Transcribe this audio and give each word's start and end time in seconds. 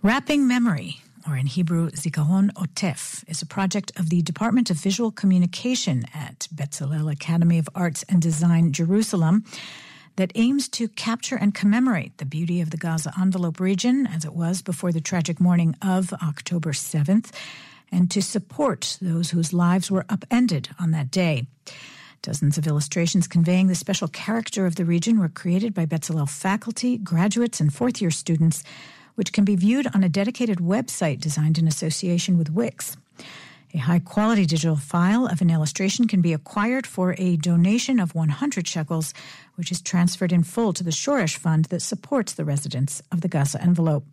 Wrapping 0.00 0.46
Memory, 0.46 1.00
or 1.26 1.36
in 1.36 1.46
Hebrew, 1.46 1.90
Zikaron 1.90 2.52
Otef, 2.52 3.28
is 3.28 3.42
a 3.42 3.46
project 3.46 3.90
of 3.96 4.10
the 4.10 4.22
Department 4.22 4.70
of 4.70 4.76
Visual 4.76 5.10
Communication 5.10 6.04
at 6.14 6.46
Bezalel 6.54 7.10
Academy 7.10 7.58
of 7.58 7.68
Arts 7.74 8.04
and 8.08 8.22
Design, 8.22 8.72
Jerusalem, 8.72 9.44
that 10.14 10.30
aims 10.36 10.68
to 10.68 10.86
capture 10.86 11.34
and 11.34 11.52
commemorate 11.52 12.16
the 12.18 12.24
beauty 12.24 12.60
of 12.60 12.70
the 12.70 12.76
Gaza 12.76 13.12
envelope 13.20 13.58
region 13.58 14.06
as 14.06 14.24
it 14.24 14.34
was 14.34 14.62
before 14.62 14.92
the 14.92 15.00
tragic 15.00 15.40
morning 15.40 15.74
of 15.82 16.12
October 16.22 16.70
7th, 16.70 17.32
and 17.90 18.08
to 18.12 18.22
support 18.22 18.98
those 19.02 19.30
whose 19.30 19.52
lives 19.52 19.90
were 19.90 20.06
upended 20.08 20.68
on 20.78 20.92
that 20.92 21.10
day. 21.10 21.48
Dozens 22.22 22.56
of 22.56 22.68
illustrations 22.68 23.26
conveying 23.26 23.66
the 23.66 23.74
special 23.74 24.06
character 24.06 24.64
of 24.64 24.76
the 24.76 24.84
region 24.84 25.18
were 25.18 25.28
created 25.28 25.74
by 25.74 25.86
Bezalel 25.86 26.30
faculty, 26.30 26.98
graduates, 26.98 27.60
and 27.60 27.74
fourth 27.74 28.00
year 28.00 28.12
students 28.12 28.62
which 29.18 29.32
can 29.32 29.44
be 29.44 29.56
viewed 29.56 29.88
on 29.96 30.04
a 30.04 30.08
dedicated 30.08 30.58
website 30.58 31.20
designed 31.20 31.58
in 31.58 31.66
association 31.66 32.38
with 32.38 32.52
Wix. 32.52 32.96
A 33.74 33.78
high 33.78 33.98
quality 33.98 34.46
digital 34.46 34.76
file 34.76 35.26
of 35.26 35.40
an 35.40 35.50
illustration 35.50 36.06
can 36.06 36.20
be 36.20 36.32
acquired 36.32 36.86
for 36.86 37.16
a 37.18 37.36
donation 37.36 37.98
of 37.98 38.14
100 38.14 38.68
shekels, 38.68 39.12
which 39.56 39.72
is 39.72 39.82
transferred 39.82 40.30
in 40.30 40.44
full 40.44 40.72
to 40.72 40.84
the 40.84 40.92
Shoresh 40.92 41.36
Fund 41.36 41.64
that 41.66 41.82
supports 41.82 42.32
the 42.32 42.44
residents 42.44 43.02
of 43.10 43.20
the 43.20 43.28
Gaza 43.28 43.60
envelope. 43.60 44.04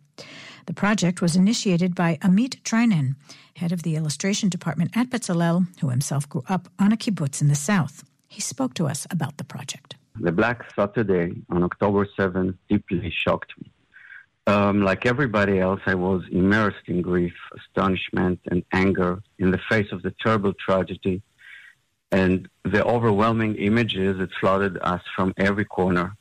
The 0.66 0.74
project 0.74 1.22
was 1.22 1.36
initiated 1.36 1.94
by 1.94 2.16
Amit 2.16 2.60
Trainin, 2.64 3.14
head 3.54 3.70
of 3.70 3.84
the 3.84 3.94
illustration 3.94 4.48
department 4.48 4.90
at 4.96 5.10
Bezalel, 5.10 5.68
who 5.80 5.90
himself 5.90 6.28
grew 6.28 6.42
up 6.48 6.68
on 6.80 6.92
a 6.92 6.96
kibbutz 6.96 7.40
in 7.40 7.46
the 7.46 7.54
south. 7.54 8.02
He 8.26 8.40
spoke 8.40 8.74
to 8.74 8.88
us 8.88 9.06
about 9.08 9.36
the 9.36 9.44
project. 9.44 9.94
The 10.18 10.32
Black 10.32 10.66
Saturday 10.74 11.32
on 11.48 11.62
October 11.62 12.08
7th 12.18 12.56
deeply 12.68 13.14
shocked 13.24 13.52
me. 13.60 13.70
Um, 14.46 14.82
like 14.82 15.06
everybody 15.06 15.58
else, 15.58 15.80
I 15.86 15.96
was 15.96 16.22
immersed 16.30 16.86
in 16.86 17.02
grief, 17.02 17.34
astonishment, 17.56 18.40
and 18.48 18.64
anger 18.72 19.20
in 19.38 19.50
the 19.50 19.60
face 19.68 19.90
of 19.90 20.02
the 20.02 20.14
terrible 20.22 20.52
tragedy 20.52 21.22
and 22.12 22.48
the 22.64 22.84
overwhelming 22.84 23.56
images 23.56 24.18
that 24.18 24.30
flooded 24.40 24.78
us 24.80 25.02
from 25.16 25.34
every 25.36 25.64
corner. 25.64 26.16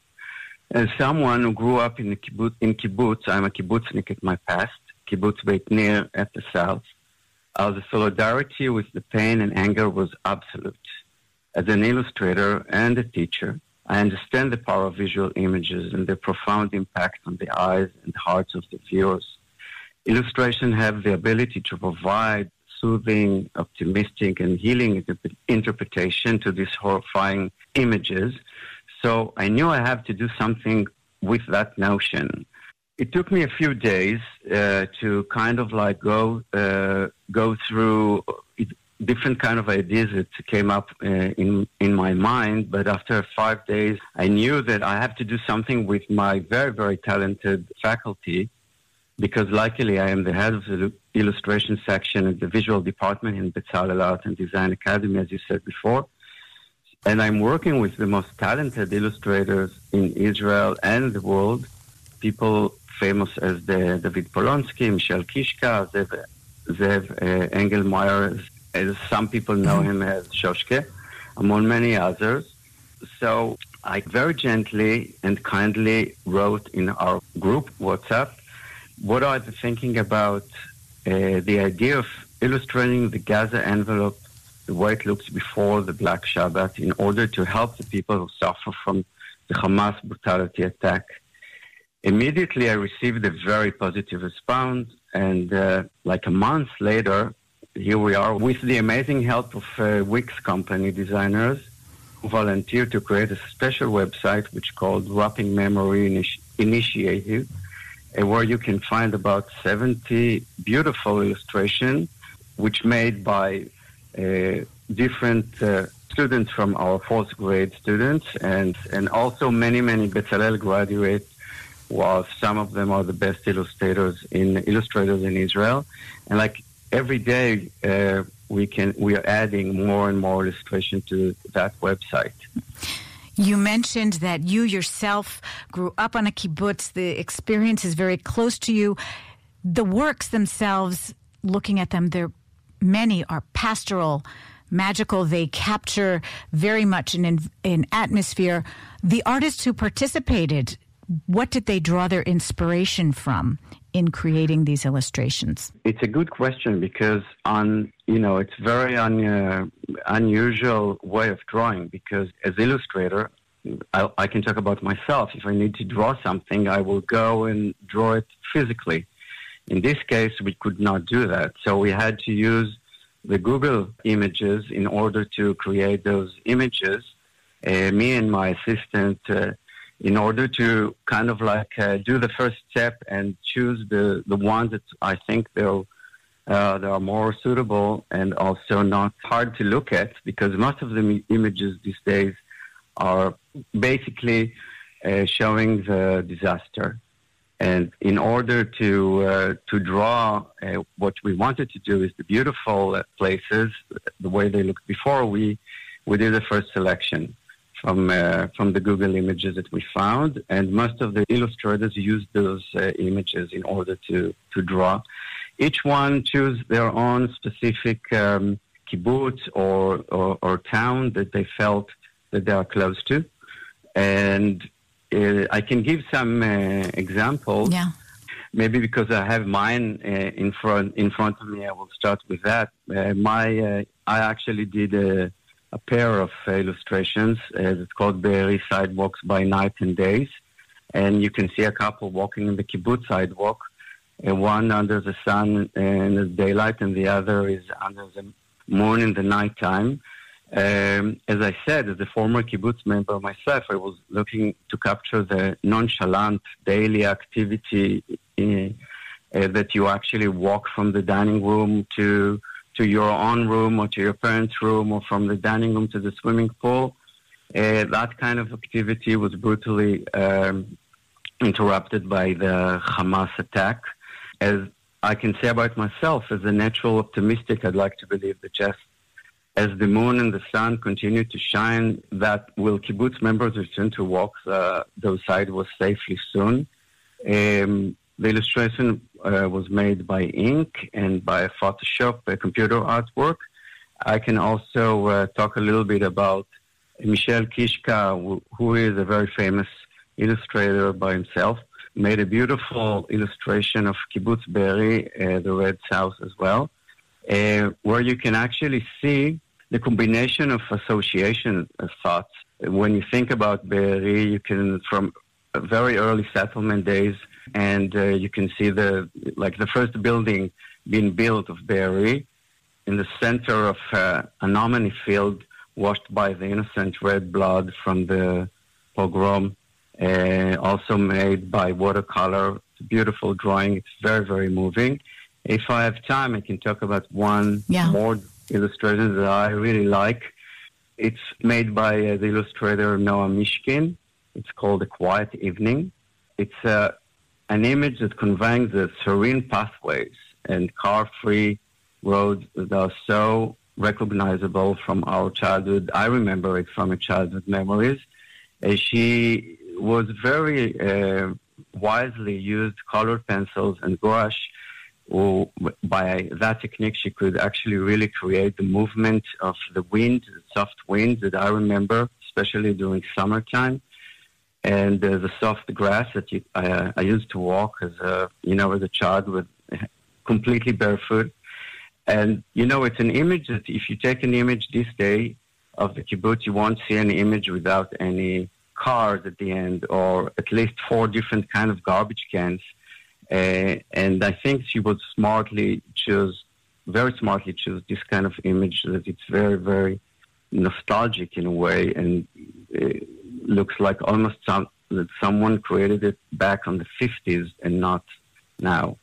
As 0.71 0.87
someone 0.97 1.43
who 1.43 1.53
grew 1.53 1.77
up 1.77 1.99
in, 1.99 2.15
kibbutz, 2.15 2.55
in 2.61 2.73
kibbutz, 2.73 3.27
I'm 3.27 3.45
a 3.45 3.51
kibbutznik 3.51 4.09
at 4.09 4.23
my 4.23 4.37
past, 4.47 4.71
kibbutz 5.07 5.45
Beit 5.45 5.69
Nir 5.69 6.09
at 6.15 6.33
the 6.33 6.41
south. 6.51 6.81
Uh, 7.55 7.71
the 7.71 7.83
solidarity 7.91 8.67
with 8.69 8.87
the 8.93 9.01
pain 9.01 9.39
and 9.41 9.55
anger 9.55 9.87
was 9.89 10.09
absolute. 10.25 10.75
As 11.55 11.67
an 11.67 11.85
illustrator 11.85 12.65
and 12.69 12.97
a 12.97 13.03
teacher, 13.03 13.61
I 13.87 13.99
understand 13.99 14.51
the 14.51 14.57
power 14.57 14.85
of 14.85 14.95
visual 14.95 15.31
images 15.35 15.93
and 15.93 16.07
their 16.07 16.15
profound 16.15 16.73
impact 16.73 17.19
on 17.25 17.37
the 17.37 17.49
eyes 17.59 17.89
and 18.03 18.13
hearts 18.15 18.55
of 18.55 18.63
the 18.71 18.79
viewers. 18.89 19.37
Illustration 20.05 20.71
have 20.71 21.03
the 21.03 21.13
ability 21.13 21.61
to 21.69 21.77
provide 21.77 22.49
soothing, 22.79 23.49
optimistic, 23.55 24.39
and 24.39 24.59
healing 24.59 25.05
interpretation 25.47 26.39
to 26.39 26.51
these 26.51 26.73
horrifying 26.75 27.51
images. 27.75 28.33
So 29.01 29.33
I 29.37 29.47
knew 29.49 29.69
I 29.69 29.77
have 29.77 30.03
to 30.05 30.13
do 30.13 30.27
something 30.37 30.87
with 31.21 31.41
that 31.49 31.77
notion. 31.77 32.45
It 32.97 33.11
took 33.11 33.31
me 33.31 33.43
a 33.43 33.49
few 33.59 33.73
days 33.73 34.19
uh, 34.51 34.85
to 35.01 35.25
kind 35.25 35.59
of 35.59 35.73
like 35.73 35.99
go 35.99 36.41
uh, 36.53 37.07
go 37.31 37.57
through 37.67 38.23
different 39.03 39.39
kind 39.39 39.59
of 39.59 39.67
ideas 39.67 40.09
that 40.13 40.27
came 40.47 40.71
up 40.71 40.89
uh, 41.03 41.07
in 41.43 41.67
in 41.79 41.93
my 41.93 42.13
mind. 42.13 42.71
But 42.71 42.87
after 42.87 43.25
five 43.35 43.65
days, 43.65 43.97
I 44.15 44.27
knew 44.27 44.61
that 44.61 44.81
I 44.83 44.95
have 45.03 45.15
to 45.17 45.23
do 45.23 45.37
something 45.49 45.85
with 45.85 46.09
my 46.09 46.39
very 46.39 46.71
very 46.71 46.97
talented 46.97 47.67
faculty, 47.81 48.49
because 49.19 49.47
luckily 49.49 49.99
I 49.99 50.09
am 50.09 50.23
the 50.23 50.33
head 50.33 50.53
of 50.53 50.65
the 50.65 50.93
illustration 51.13 51.79
section 51.85 52.27
at 52.27 52.39
the 52.39 52.47
visual 52.47 52.81
department 52.81 53.37
in 53.37 53.51
Bezalel 53.51 54.01
Art 54.03 54.21
and 54.25 54.35
Design 54.37 54.71
Academy, 54.71 55.19
as 55.19 55.31
you 55.31 55.39
said 55.47 55.63
before. 55.65 56.05
And 57.05 57.21
I'm 57.21 57.39
working 57.39 57.79
with 57.79 57.97
the 57.97 58.07
most 58.07 58.31
talented 58.37 58.91
illustrators 58.91 59.71
in 59.91 60.13
Israel 60.13 60.75
and 60.81 61.13
the 61.13 61.21
world, 61.21 61.67
people 62.19 62.73
famous 62.99 63.37
as 63.37 63.63
the 63.65 63.99
David 64.01 64.31
Polonsky, 64.31 64.91
Michel 64.91 65.23
Kishka, 65.23 65.71
Zev, 65.91 66.09
Zev 66.79 67.11
uh, 67.11 67.47
Engelmayer, 67.61 68.41
as 68.75 68.97
some 69.09 69.27
people 69.27 69.55
know 69.55 69.81
him 69.81 70.01
as 70.01 70.27
Shoshke, 70.39 70.85
among 71.37 71.67
many 71.67 71.95
others. 71.95 72.43
So 73.19 73.57
I 73.83 74.01
very 74.01 74.33
gently 74.33 75.15
and 75.23 75.41
kindly 75.43 76.15
wrote 76.25 76.67
in 76.79 76.89
our 76.89 77.19
group 77.39 77.65
WhatsApp 77.79 78.31
what 79.01 79.23
I 79.23 79.37
was 79.37 79.55
thinking 79.65 79.97
about 79.97 80.43
uh, 81.07 81.39
the 81.49 81.57
idea 81.71 81.99
of 81.99 82.07
illustrating 82.41 83.09
the 83.09 83.19
Gaza 83.19 83.65
envelope 83.75 84.19
the 84.65 84.73
way 84.73 84.93
it 84.93 85.05
looks 85.05 85.29
before 85.29 85.81
the 85.81 85.93
Black 85.93 86.25
Shabbat 86.25 86.79
in 86.79 86.91
order 86.97 87.27
to 87.27 87.41
help 87.45 87.77
the 87.77 87.87
people 87.95 88.17
who 88.17 88.29
suffer 88.41 88.71
from 88.83 89.05
the 89.47 89.55
Hamas 89.55 90.01
brutality 90.03 90.63
attack. 90.63 91.03
Immediately, 92.03 92.69
I 92.69 92.73
received 92.73 93.23
a 93.25 93.33
very 93.51 93.71
positive 93.71 94.21
response, 94.21 94.89
and 95.13 95.53
uh, 95.53 95.83
like 96.03 96.25
a 96.27 96.31
month 96.31 96.69
later, 96.79 97.33
here 97.75 97.97
we 97.97 98.15
are 98.15 98.35
with 98.37 98.61
the 98.61 98.77
amazing 98.77 99.21
help 99.21 99.53
of 99.53 99.65
uh, 99.77 100.03
Wix 100.05 100.39
company 100.39 100.91
designers 100.91 101.59
who 102.21 102.29
volunteered 102.29 102.91
to 102.93 103.01
create 103.01 103.31
a 103.31 103.35
special 103.49 103.91
website 103.91 104.45
which 104.53 104.73
called 104.75 105.09
Wrapping 105.09 105.53
Memory 105.53 106.09
Initi- 106.09 106.39
Initiative, 106.57 107.49
uh, 108.17 108.25
where 108.25 108.43
you 108.43 108.57
can 108.57 108.79
find 108.79 109.13
about 109.13 109.49
70 109.61 110.45
beautiful 110.63 111.21
illustrations 111.21 112.07
which 112.55 112.85
made 112.85 113.25
by 113.25 113.65
uh, 114.17 114.59
different 114.93 115.61
uh, 115.61 115.87
students 116.09 116.51
from 116.51 116.77
our 116.77 116.99
fourth 116.99 117.35
grade 117.35 117.73
students 117.73 118.25
and, 118.37 118.77
and 118.93 119.09
also 119.09 119.51
many, 119.51 119.81
many 119.81 120.07
Bezalel 120.07 120.57
graduates 120.57 121.29
while 121.89 122.25
some 122.39 122.57
of 122.57 122.71
them 122.71 122.89
are 122.89 123.03
the 123.03 123.13
best 123.13 123.45
illustrators 123.47 124.25
in 124.31 124.57
illustrators 124.59 125.23
in 125.23 125.35
Israel. 125.35 125.85
And 126.27 126.39
like 126.39 126.63
every 126.95 127.19
day 127.19 127.69
uh, 127.83 128.23
we 128.47 128.65
can 128.65 128.93
we 128.97 129.15
are 129.17 129.27
adding 129.27 129.85
more 129.85 130.09
and 130.09 130.17
more 130.19 130.45
illustration 130.45 131.01
to 131.09 131.35
that 131.53 131.79
website. 131.81 132.31
You 133.35 133.57
mentioned 133.57 134.13
that 134.13 134.43
you 134.43 134.61
yourself 134.63 135.41
grew 135.71 135.93
up 135.97 136.15
on 136.15 136.25
a 136.25 136.31
kibbutz. 136.31 136.93
The 136.93 137.19
experience 137.19 137.83
is 137.83 137.93
very 137.93 138.17
close 138.17 138.57
to 138.59 138.73
you. 138.73 138.95
The 139.63 139.83
works 139.83 140.29
themselves, 140.29 141.13
looking 141.43 141.79
at 141.79 141.89
them, 141.89 142.09
they're 142.09 142.31
many 142.81 143.25
are 143.25 143.43
pastoral, 143.53 144.23
magical. 144.71 145.25
They 145.25 145.47
capture 145.47 146.21
very 146.53 146.85
much 146.85 147.13
an, 147.13 147.39
an 147.63 147.85
atmosphere. 147.91 148.63
The 149.03 149.23
artists 149.25 149.65
who 149.65 149.73
participated, 149.73 150.77
what 151.25 151.49
did 151.49 151.65
they 151.65 151.79
draw 151.79 152.07
their 152.07 152.23
inspiration 152.23 153.11
from 153.11 153.59
in 153.95 154.09
creating 154.09 154.65
these 154.65 154.85
illustrations? 154.85 155.71
It's 155.85 156.03
a 156.03 156.11
good 156.17 156.29
question 156.29 156.81
because 156.81 157.23
on 157.45 157.93
you 158.07 158.19
know 158.19 158.35
it's 158.43 158.57
very 158.59 158.97
un, 158.97 159.25
uh, 159.25 159.65
unusual 160.07 160.97
way 161.01 161.29
of 161.29 161.39
drawing 161.53 161.87
because 161.87 162.27
as 162.43 162.53
illustrator 162.57 163.31
I, 163.93 164.09
I, 164.23 164.27
can 164.27 164.41
talk 164.43 164.57
about 164.57 164.83
myself. 164.83 165.31
If 165.33 165.43
I 165.45 165.53
need 165.61 165.73
to 165.75 165.85
draw 165.95 166.11
something, 166.21 166.67
I 166.67 166.81
will 166.81 167.01
go 167.01 167.45
and 167.45 167.73
draw 167.87 168.13
it 168.13 168.27
physically. 168.53 169.07
In 169.73 169.81
this 169.81 169.97
case, 170.07 170.33
we 170.47 170.53
could 170.63 170.79
not 170.79 171.05
do 171.05 171.25
that, 171.27 171.53
so 171.63 171.69
we 171.85 171.89
had 171.89 172.19
to 172.25 172.31
use 172.31 172.77
the 173.23 173.39
Google 173.39 173.89
images 174.03 174.65
in 174.69 174.85
order 174.85 175.25
to 175.37 175.55
create 175.55 176.03
those 176.03 176.31
images. 176.45 177.01
Uh, 177.65 177.89
me 177.91 178.13
and 178.19 178.29
my 178.29 178.49
assistant 178.57 179.19
uh, 179.29 179.53
in 180.01 180.17
order 180.17 180.47
to 180.47 180.95
kind 181.05 181.29
of 181.29 181.41
like 181.41 181.71
uh, 181.77 181.97
do 181.97 182.19
the 182.19 182.29
first 182.29 182.57
step 182.69 183.01
and 183.07 183.37
choose 183.43 183.85
the, 183.89 184.23
the 184.27 184.35
ones 184.35 184.71
that 184.71 184.83
I 185.01 185.15
think 185.27 185.47
they'll 185.53 185.87
uh, 186.47 186.79
are 186.83 186.99
more 186.99 187.33
suitable 187.41 188.05
and 188.11 188.33
also 188.35 188.81
not 188.81 189.13
hard 189.23 189.57
to 189.57 189.63
look 189.63 189.91
at 189.93 190.13
because 190.23 190.53
most 190.55 190.81
of 190.81 190.91
the 190.91 191.23
images 191.29 191.77
these 191.83 191.99
days 192.05 192.35
are 192.97 193.35
basically 193.77 194.53
uh, 195.03 195.25
showing 195.25 195.83
the 195.83 196.23
disaster. 196.27 196.99
And 197.59 197.91
in 198.01 198.17
order 198.17 198.65
to 198.65 199.23
uh, 199.23 199.53
to 199.69 199.79
draw 199.79 200.45
uh, 200.61 200.83
what 200.97 201.13
we 201.23 201.33
wanted 201.33 201.69
to 201.71 201.79
do 201.79 202.03
is 202.03 202.11
the 202.17 202.25
beautiful 202.25 202.95
uh, 202.95 203.03
places, 203.17 203.71
the 204.19 204.29
way 204.29 204.49
they 204.49 204.61
looked 204.61 204.85
before, 204.87 205.25
we 205.25 205.57
we 206.05 206.17
did 206.17 206.33
the 206.33 206.41
first 206.41 206.73
selection 206.73 207.35
from 207.85 208.09
uh, 208.09 208.47
from 208.57 208.73
the 208.73 208.79
Google 208.79 209.15
images 209.15 209.55
that 209.55 209.71
we 209.71 209.81
found, 209.93 210.43
and 210.49 210.71
most 210.71 210.97
of 211.05 211.13
the 211.13 211.23
illustrators 211.29 211.95
used 211.95 212.27
those 212.33 212.63
uh, 212.75 212.79
images 213.07 213.47
in 213.57 213.63
order 213.63 213.95
to 214.07 214.17
to 214.53 214.59
draw. 214.61 214.93
Each 215.65 215.79
one 215.83 216.23
chose 216.23 216.57
their 216.67 216.89
own 217.05 217.21
specific 217.39 217.99
um, 218.11 218.59
kibbutz 218.87 219.41
or, 219.53 220.03
or, 220.17 220.37
or 220.41 220.57
town 220.57 221.13
that 221.13 221.31
they 221.31 221.45
felt 221.57 221.87
that 222.31 222.43
they 222.45 222.51
are 222.51 222.65
close 222.65 223.01
to, 223.11 223.23
and 223.95 224.55
uh, 225.13 225.45
I 225.51 225.61
can 225.61 225.79
give 225.89 226.01
some 226.15 226.31
uh, 226.41 227.03
examples. 227.05 227.69
Yeah. 227.71 227.91
maybe 228.61 228.79
because 228.87 229.09
I 229.11 229.23
have 229.33 229.45
mine 229.63 229.85
uh, 230.03 230.43
in 230.43 230.49
front 230.61 230.87
in 231.03 231.09
front 231.17 231.35
of 231.41 231.47
me, 231.53 231.59
I 231.71 231.73
will 231.77 231.91
start 231.99 232.19
with 232.31 232.41
that. 232.49 232.69
Uh, 232.97 233.13
my 233.31 233.45
uh, 233.69 233.83
I 234.15 234.17
actually 234.31 234.65
did 234.79 234.91
a, 234.93 235.31
a 235.75 235.77
pair 235.77 236.21
of 236.21 236.31
illustrations. 236.47 237.37
It's 237.53 237.91
called 237.91 238.21
Be'eri 238.21 238.61
Sidewalks 238.71 239.19
by 239.33 239.43
Night 239.43 239.75
and 239.81 239.93
Days, 240.07 240.29
and 240.93 241.21
you 241.21 241.29
can 241.29 241.47
see 241.53 241.63
a 241.63 241.71
couple 241.83 242.11
walking 242.11 242.47
in 242.47 242.55
the 242.55 242.63
kibbutz 242.63 243.05
sidewalk. 243.07 243.59
Uh, 244.25 244.33
one 244.33 244.71
under 244.71 245.01
the 245.01 245.15
sun 245.25 245.69
in 245.75 246.15
the 246.15 246.25
daylight, 246.43 246.77
and 246.79 246.95
the 246.95 247.07
other 247.17 247.39
is 247.49 247.65
under 247.87 248.05
the 248.15 248.25
moon 248.79 249.01
in 249.01 249.13
the 249.13 249.27
nighttime. 249.37 249.99
Um, 250.53 251.19
as 251.27 251.39
I 251.49 251.53
said, 251.67 251.89
as 251.89 251.99
a 251.99 252.09
former 252.15 252.41
kibbutz 252.41 252.81
member 252.85 253.19
myself, 253.19 253.63
I 253.69 253.75
was 253.75 253.95
looking 254.09 254.55
to 254.71 254.77
capture 254.77 255.23
the 255.23 255.57
nonchalant 255.61 256.41
daily 256.65 257.03
activity 257.05 258.01
uh, 258.09 258.69
uh, 259.37 259.47
that 259.57 259.75
you 259.75 259.89
actually 259.89 260.29
walk 260.29 260.63
from 260.73 260.93
the 260.93 261.01
dining 261.01 261.43
room 261.43 261.85
to 261.97 262.39
to 262.77 262.85
your 262.85 263.09
own 263.09 263.47
room 263.47 263.79
or 263.79 263.87
to 263.89 264.01
your 264.01 264.13
parents' 264.13 264.61
room 264.61 264.91
or 264.91 265.01
from 265.01 265.27
the 265.27 265.35
dining 265.35 265.73
room 265.73 265.87
to 265.89 265.99
the 265.99 266.11
swimming 266.19 266.49
pool. 266.61 266.95
Uh, 267.53 267.85
that 267.85 268.17
kind 268.17 268.39
of 268.39 268.51
activity 268.51 269.15
was 269.15 269.33
brutally 269.35 270.07
um, 270.13 270.77
interrupted 271.41 272.09
by 272.09 272.33
the 272.33 272.81
Hamas 272.85 273.29
attack. 273.37 273.81
As 274.41 274.61
I 275.03 275.15
can 275.15 275.35
say 275.41 275.49
about 275.49 275.77
myself, 275.77 276.25
as 276.31 276.43
a 276.43 276.51
natural 276.51 276.97
optimistic, 276.99 277.63
I'd 277.63 277.75
like 277.75 277.97
to 277.99 278.07
believe 278.07 278.41
that 278.41 278.53
just 278.53 278.79
as 279.55 279.69
the 279.77 279.87
moon 279.87 280.19
and 280.19 280.33
the 280.33 280.41
sun 280.51 280.77
continue 280.77 281.23
to 281.23 281.39
shine, 281.39 282.01
that 282.11 282.49
will 282.57 282.79
kibbutz 282.79 283.21
members 283.21 283.55
return 283.55 283.89
to 283.91 284.03
walk 284.03 284.33
uh, 284.47 284.83
those 284.97 285.21
sidewalks 285.25 285.71
safely 285.79 286.19
soon. 286.33 286.67
Um, 287.25 287.95
the 288.17 288.29
illustration 288.29 289.01
uh, 289.23 289.47
was 289.49 289.69
made 289.69 290.07
by 290.07 290.23
ink 290.23 290.89
and 290.93 291.23
by 291.23 291.47
Photoshop, 291.61 292.19
a 292.27 292.37
computer 292.37 292.79
artwork. 292.79 293.37
I 294.05 294.19
can 294.19 294.37
also 294.37 295.07
uh, 295.07 295.27
talk 295.27 295.55
a 295.57 295.61
little 295.61 295.83
bit 295.83 296.01
about 296.01 296.47
Michel 296.99 297.45
Kishka, 297.45 298.41
who 298.57 298.75
is 298.75 298.97
a 298.97 299.03
very 299.03 299.29
famous 299.35 299.67
illustrator 300.17 300.93
by 300.93 301.13
himself, 301.13 301.59
made 301.95 302.19
a 302.19 302.25
beautiful 302.25 303.05
illustration 303.09 303.87
of 303.87 303.95
Kibbutz 304.13 304.43
Be'eri, 304.51 305.09
uh, 305.19 305.39
the 305.39 305.53
Red 305.53 305.77
South 305.91 306.13
as 306.23 306.31
well, 306.37 306.69
uh, 307.29 307.71
where 307.83 308.01
you 308.01 308.17
can 308.17 308.35
actually 308.35 308.85
see 309.01 309.39
the 309.71 309.79
combination 309.79 310.51
of 310.51 310.61
association 310.71 311.67
of 311.79 311.89
thoughts. 312.03 312.31
When 312.59 312.93
you 312.95 313.03
think 313.11 313.31
about 313.31 313.67
Be'eri, 313.67 314.23
you 314.23 314.39
can, 314.39 314.79
from 314.89 315.13
very 315.55 315.97
early 315.97 316.27
settlement 316.33 316.85
days, 316.85 317.15
and 317.53 317.95
uh, 317.95 318.03
you 318.05 318.29
can 318.29 318.49
see 318.57 318.69
the 318.69 319.09
like 319.35 319.57
the 319.57 319.67
first 319.67 320.01
building 320.01 320.51
being 320.87 321.11
built 321.11 321.49
of 321.49 321.57
Be'eri 321.65 322.25
in 322.87 322.97
the 322.97 323.07
center 323.19 323.67
of 323.67 323.77
uh, 323.93 324.23
a 324.41 324.45
anemone 324.45 324.93
field 325.05 325.43
washed 325.75 326.13
by 326.13 326.33
the 326.33 326.45
innocent 326.45 327.01
red 327.01 327.31
blood 327.31 327.73
from 327.83 328.05
the 328.05 328.49
pogrom, 328.95 329.55
uh, 330.01 330.55
also 330.59 330.97
made 330.97 331.51
by 331.51 331.71
watercolor. 331.71 332.55
It's 332.55 332.81
a 332.81 332.83
beautiful 332.83 333.33
drawing. 333.33 333.77
It's 333.77 333.95
very, 334.01 334.25
very 334.25 334.49
moving. 334.49 335.01
If 335.43 335.69
I 335.69 335.83
have 335.83 336.03
time, 336.05 336.35
I 336.35 336.41
can 336.41 336.57
talk 336.59 336.81
about 336.81 337.05
one 337.11 337.63
yeah. 337.67 337.91
more 337.91 338.19
illustration 338.49 339.15
that 339.15 339.27
I 339.27 339.49
really 339.49 339.85
like. 339.85 340.23
It's 340.97 341.19
made 341.41 341.75
by 341.75 341.93
uh, 342.07 342.17
the 342.17 342.27
illustrator 342.27 342.97
Noa 342.97 343.27
Mishkin. 343.27 343.97
It's 344.33 344.51
called 344.51 344.81
A 344.81 344.85
Quiet 344.85 345.35
Evening. 345.35 345.91
It's 346.37 346.59
uh, 346.63 346.91
an 347.49 347.65
image 347.65 347.99
that 347.99 348.17
conveys 348.17 348.71
the 348.71 348.91
serene 349.03 349.43
pathways 349.47 350.15
and 350.45 350.73
car-free 350.75 351.59
roads 352.03 352.45
that 352.55 352.71
are 352.71 352.91
so 353.05 353.55
recognizable 353.77 354.77
from 354.85 355.03
our 355.07 355.29
childhood. 355.29 355.91
I 355.93 356.05
remember 356.05 356.57
it 356.57 356.67
from 356.73 356.89
my 356.89 356.95
childhood 356.95 357.47
memories. 357.47 357.99
She 358.75 359.57
was 359.77 360.05
very 360.23 360.79
uh, 360.79 361.33
wisely 361.73 362.37
used 362.37 362.77
colored 362.91 363.25
pencils 363.27 363.77
and 363.81 363.99
gouache. 363.99 364.49
Or 365.07 365.51
by 365.83 366.29
that 366.31 366.61
technique, 366.61 366.95
she 366.95 367.11
could 367.11 367.37
actually 367.37 367.77
really 367.77 368.07
create 368.07 368.57
the 368.57 368.63
movement 368.63 369.23
of 369.39 369.55
the 369.75 369.83
wind, 369.83 370.25
the 370.33 370.41
soft 370.51 370.77
wind 370.87 371.21
that 371.21 371.35
I 371.35 371.49
remember, 371.49 372.09
especially 372.27 372.73
during 372.73 373.03
summertime 373.15 373.81
and 374.65 375.03
uh, 375.05 375.19
the 375.19 375.31
soft 375.39 375.71
grass 375.73 376.07
that 376.15 376.31
you, 376.31 376.43
I, 376.55 376.91
I, 376.97 377.01
used 377.01 377.29
to 377.29 377.37
walk 377.37 377.73
as 377.83 377.93
a 377.99 378.29
you 378.41 378.55
know 378.55 378.71
as 378.71 378.81
a 378.81 378.87
child 378.87 379.29
with 379.29 379.47
completely 380.25 380.71
barefoot. 380.71 381.31
And 382.07 382.43
you 382.53 382.65
know, 382.65 382.83
it's 382.83 382.99
an 382.99 383.11
image 383.11 383.47
that 383.47 383.63
if 383.67 383.83
you 383.89 383.95
take 383.95 384.23
an 384.23 384.33
image 384.33 384.69
this 384.73 384.87
day 384.97 385.35
of 385.77 385.93
the 385.95 386.03
kibbutz, 386.03 386.47
you 386.47 386.53
won't 386.53 386.79
see 386.87 386.97
any 386.97 387.19
image 387.19 387.47
without 387.49 387.93
any 387.99 388.49
cars 388.73 389.21
at 389.25 389.37
the 389.37 389.51
end, 389.51 389.85
or 389.89 390.31
at 390.39 390.51
least 390.51 390.73
four 390.89 391.07
different 391.07 391.51
kind 391.51 391.69
of 391.69 391.83
garbage 391.83 392.25
cans. 392.31 392.61
Uh, 393.31 393.75
and 393.91 394.23
I 394.23 394.31
think 394.43 394.63
she 394.67 394.79
would 394.79 394.99
smartly 395.15 395.83
choose, 395.93 396.43
very 396.87 397.13
smartly 397.17 397.53
choose 397.53 397.83
this 397.87 398.03
kind 398.03 398.25
of 398.25 398.33
image 398.43 398.83
that 398.83 399.07
it's 399.07 399.27
very, 399.29 399.57
very 399.57 399.99
nostalgic 400.51 401.37
in 401.37 401.45
a 401.45 401.51
way, 401.51 401.93
and 401.93 402.27
uh, 402.79 402.99
looks 403.47 403.75
like 403.79 403.97
almost 404.03 404.37
some, 404.47 404.67
that 404.89 405.07
someone 405.21 405.59
created 405.61 406.03
it 406.03 406.17
back 406.33 406.61
on 406.67 406.77
the 406.77 406.85
50s 407.01 407.51
and 407.63 407.79
not 407.79 408.03
now. 408.59 408.97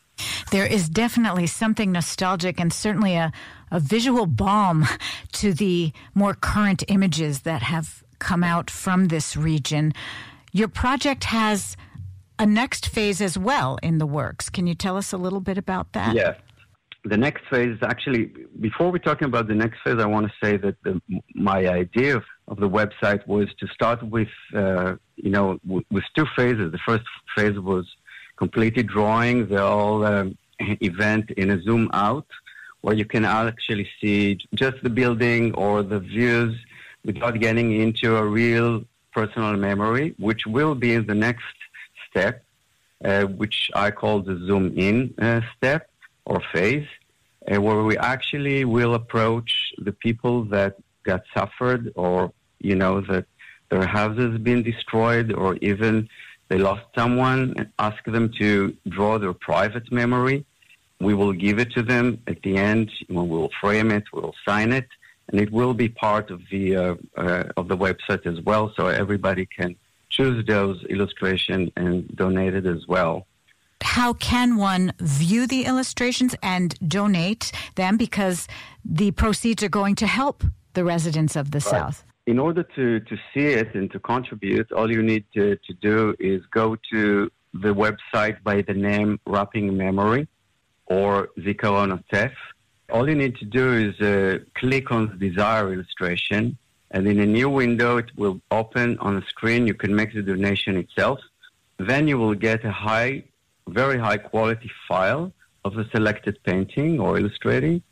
There 0.50 0.66
is 0.66 0.88
definitely 0.88 1.46
something 1.46 1.92
nostalgic 1.92 2.60
and 2.60 2.72
certainly 2.72 3.14
a, 3.14 3.32
a 3.70 3.80
visual 3.80 4.26
balm 4.26 4.86
to 5.32 5.52
the 5.52 5.92
more 6.14 6.34
current 6.34 6.84
images 6.88 7.40
that 7.40 7.62
have 7.62 8.04
come 8.18 8.44
out 8.44 8.70
from 8.70 9.08
this 9.08 9.36
region. 9.36 9.92
Your 10.52 10.68
project 10.68 11.24
has 11.24 11.76
a 12.38 12.46
next 12.46 12.86
phase 12.86 13.20
as 13.20 13.38
well 13.38 13.78
in 13.82 13.98
the 13.98 14.06
works. 14.06 14.50
Can 14.50 14.66
you 14.66 14.74
tell 14.74 14.96
us 14.96 15.12
a 15.12 15.16
little 15.16 15.40
bit 15.40 15.58
about 15.58 15.92
that? 15.92 16.14
Yeah 16.14 16.34
the 17.04 17.16
next 17.16 17.42
phase, 17.50 17.76
actually, 17.82 18.32
before 18.60 18.90
we're 18.90 18.98
talking 18.98 19.26
about 19.26 19.48
the 19.48 19.54
next 19.54 19.78
phase, 19.84 19.98
I 19.98 20.06
want 20.06 20.26
to 20.26 20.32
say 20.44 20.56
that 20.58 20.76
the, 20.84 21.00
my 21.34 21.66
idea 21.66 22.22
of, 22.52 22.58
the 22.58 22.68
website 22.68 23.26
was 23.26 23.48
to 23.60 23.66
start 23.68 24.02
with, 24.02 24.32
uh, 24.54 24.96
you 25.16 25.30
know, 25.30 25.58
w- 25.66 25.84
with 25.90 26.04
two 26.16 26.26
phases. 26.36 26.72
The 26.72 26.82
first 26.90 27.04
phase 27.34 27.58
was 27.58 27.86
completely 28.36 28.82
drawing 28.82 29.36
the 29.46 29.60
whole 29.60 30.04
um, 30.04 30.36
event 30.92 31.30
in 31.32 31.50
a 31.50 31.58
zoom 31.62 31.90
out, 31.92 32.26
where 32.82 32.94
you 32.94 33.06
can 33.14 33.24
actually 33.24 33.88
see 34.00 34.38
just 34.54 34.76
the 34.82 34.90
building 34.90 35.54
or 35.54 35.82
the 35.82 36.00
views 36.00 36.54
without 37.04 37.34
getting 37.46 37.68
into 37.84 38.16
a 38.16 38.24
real 38.24 38.84
personal 39.12 39.54
memory, 39.56 40.14
which 40.18 40.42
will 40.46 40.74
be 40.74 40.92
the 40.98 41.14
next 41.14 41.56
step, 42.08 42.44
uh, 43.04 43.24
which 43.40 43.70
I 43.74 43.90
call 43.90 44.16
the 44.20 44.36
zoom 44.46 44.64
in 44.76 45.14
uh, 45.18 45.40
step 45.56 45.90
or 46.24 46.40
phase 46.52 46.86
uh, 47.50 47.60
where 47.60 47.82
we 47.82 47.96
actually 47.98 48.64
will 48.64 48.94
approach 48.94 49.72
the 49.78 49.92
people 49.92 50.44
that 50.44 50.76
got 51.02 51.22
suffered 51.34 51.92
or, 51.96 52.32
you 52.62 52.74
know, 52.74 53.00
that 53.02 53.26
their 53.70 53.86
houses 53.86 54.32
have 54.32 54.44
been 54.44 54.62
destroyed 54.62 55.32
or 55.32 55.56
even 55.56 56.08
they 56.48 56.58
lost 56.58 56.84
someone 56.94 57.54
and 57.56 57.70
ask 57.78 58.02
them 58.04 58.30
to 58.38 58.76
draw 58.88 59.18
their 59.18 59.32
private 59.32 59.90
memory. 59.90 60.44
We 61.00 61.14
will 61.14 61.32
give 61.32 61.58
it 61.58 61.72
to 61.72 61.82
them 61.82 62.20
at 62.26 62.42
the 62.42 62.56
end. 62.56 62.90
We 63.08 63.16
will 63.16 63.50
frame 63.60 63.90
it. 63.90 64.04
We 64.12 64.20
will 64.20 64.34
sign 64.44 64.72
it, 64.72 64.88
and 65.28 65.40
it 65.40 65.50
will 65.50 65.74
be 65.74 65.88
part 65.88 66.30
of 66.30 66.42
the 66.50 66.76
uh, 66.76 66.94
uh, 67.16 67.44
of 67.56 67.68
the 67.68 67.76
website 67.76 68.26
as 68.26 68.38
well, 68.42 68.72
so 68.76 68.86
everybody 68.86 69.46
can 69.46 69.74
choose 70.10 70.44
those 70.46 70.84
illustrations 70.84 71.70
and 71.76 72.14
donate 72.14 72.54
it 72.54 72.66
as 72.66 72.86
well 72.86 73.26
how 73.82 74.12
can 74.12 74.56
one 74.56 74.92
view 75.00 75.46
the 75.46 75.64
illustrations 75.64 76.34
and 76.42 76.76
donate 76.88 77.52
them 77.74 77.96
because 77.96 78.48
the 78.84 79.10
proceeds 79.12 79.62
are 79.62 79.68
going 79.68 79.94
to 79.96 80.06
help 80.06 80.44
the 80.74 80.84
residents 80.84 81.36
of 81.36 81.50
the 81.50 81.58
right. 81.58 81.70
South? 81.70 82.04
In 82.26 82.38
order 82.38 82.62
to, 82.62 83.00
to 83.00 83.16
see 83.32 83.46
it 83.46 83.74
and 83.74 83.90
to 83.90 83.98
contribute, 83.98 84.70
all 84.70 84.90
you 84.90 85.02
need 85.02 85.24
to, 85.34 85.56
to 85.56 85.72
do 85.74 86.14
is 86.20 86.40
go 86.46 86.76
to 86.92 87.30
the 87.52 87.74
website 87.74 88.42
by 88.44 88.62
the 88.62 88.74
name 88.74 89.18
Wrapping 89.26 89.76
Memory 89.76 90.28
or 90.86 91.28
Zikaron 91.38 91.98
Otef. 91.98 92.32
All 92.90 93.08
you 93.08 93.16
need 93.16 93.36
to 93.36 93.44
do 93.44 93.72
is 93.72 94.00
uh, 94.00 94.38
click 94.54 94.92
on 94.92 95.08
the 95.08 95.28
desired 95.28 95.72
illustration, 95.72 96.56
and 96.92 97.08
in 97.08 97.18
a 97.20 97.26
new 97.26 97.48
window, 97.48 97.96
it 97.96 98.10
will 98.16 98.40
open 98.50 98.98
on 98.98 99.16
the 99.16 99.22
screen. 99.22 99.66
You 99.66 99.74
can 99.74 99.94
make 99.94 100.14
the 100.14 100.22
donation 100.22 100.76
itself. 100.76 101.18
Then 101.78 102.06
you 102.06 102.18
will 102.18 102.34
get 102.34 102.64
a 102.64 102.70
high 102.70 103.24
very 103.68 103.98
high 103.98 104.18
quality 104.18 104.70
file 104.88 105.32
of 105.64 105.78
a 105.78 105.88
selected 105.90 106.42
painting 106.44 107.00
or 107.00 107.18
illustrating 107.18 107.82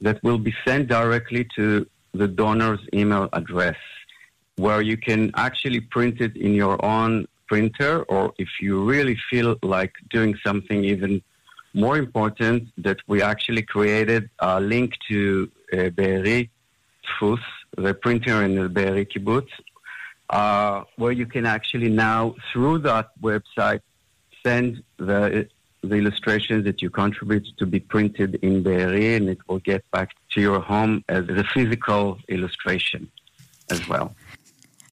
that 0.00 0.22
will 0.22 0.38
be 0.38 0.54
sent 0.64 0.88
directly 0.88 1.46
to 1.56 1.86
the 2.12 2.28
donor's 2.28 2.80
email 2.92 3.28
address, 3.32 3.76
where 4.56 4.82
you 4.82 4.96
can 4.96 5.30
actually 5.34 5.80
print 5.80 6.20
it 6.20 6.36
in 6.36 6.54
your 6.54 6.82
own 6.84 7.26
printer, 7.48 8.02
or 8.04 8.32
if 8.38 8.48
you 8.60 8.84
really 8.84 9.18
feel 9.30 9.56
like 9.62 9.92
doing 10.10 10.36
something 10.44 10.84
even 10.84 11.22
more 11.74 11.96
important, 11.96 12.68
that 12.78 12.98
we 13.06 13.22
actually 13.22 13.62
created 13.62 14.28
a 14.40 14.60
link 14.60 14.94
to 15.08 15.50
uh, 15.72 15.88
Be'eri 15.90 16.50
Tfus, 17.06 17.40
the 17.76 17.94
printer 17.94 18.42
in 18.42 18.54
the 18.56 18.68
Be'eri 18.68 19.06
Kibbutz, 19.06 19.48
uh, 20.30 20.84
where 20.96 21.12
you 21.12 21.26
can 21.26 21.46
actually 21.46 21.88
now, 21.88 22.34
through 22.52 22.78
that 22.78 23.10
website, 23.20 23.80
send 24.44 24.82
the 24.96 25.48
the 25.82 25.96
illustrations 25.96 26.64
that 26.64 26.82
you 26.82 26.90
contribute 26.90 27.46
to 27.58 27.66
be 27.66 27.80
printed 27.80 28.36
in 28.42 28.62
Be'eri, 28.62 29.16
and 29.16 29.28
it 29.28 29.38
will 29.48 29.60
get 29.60 29.82
back 29.90 30.14
to 30.32 30.40
your 30.40 30.60
home 30.60 31.04
as 31.08 31.28
a 31.28 31.44
physical 31.44 32.18
illustration 32.28 33.10
as 33.70 33.88
well. 33.88 34.14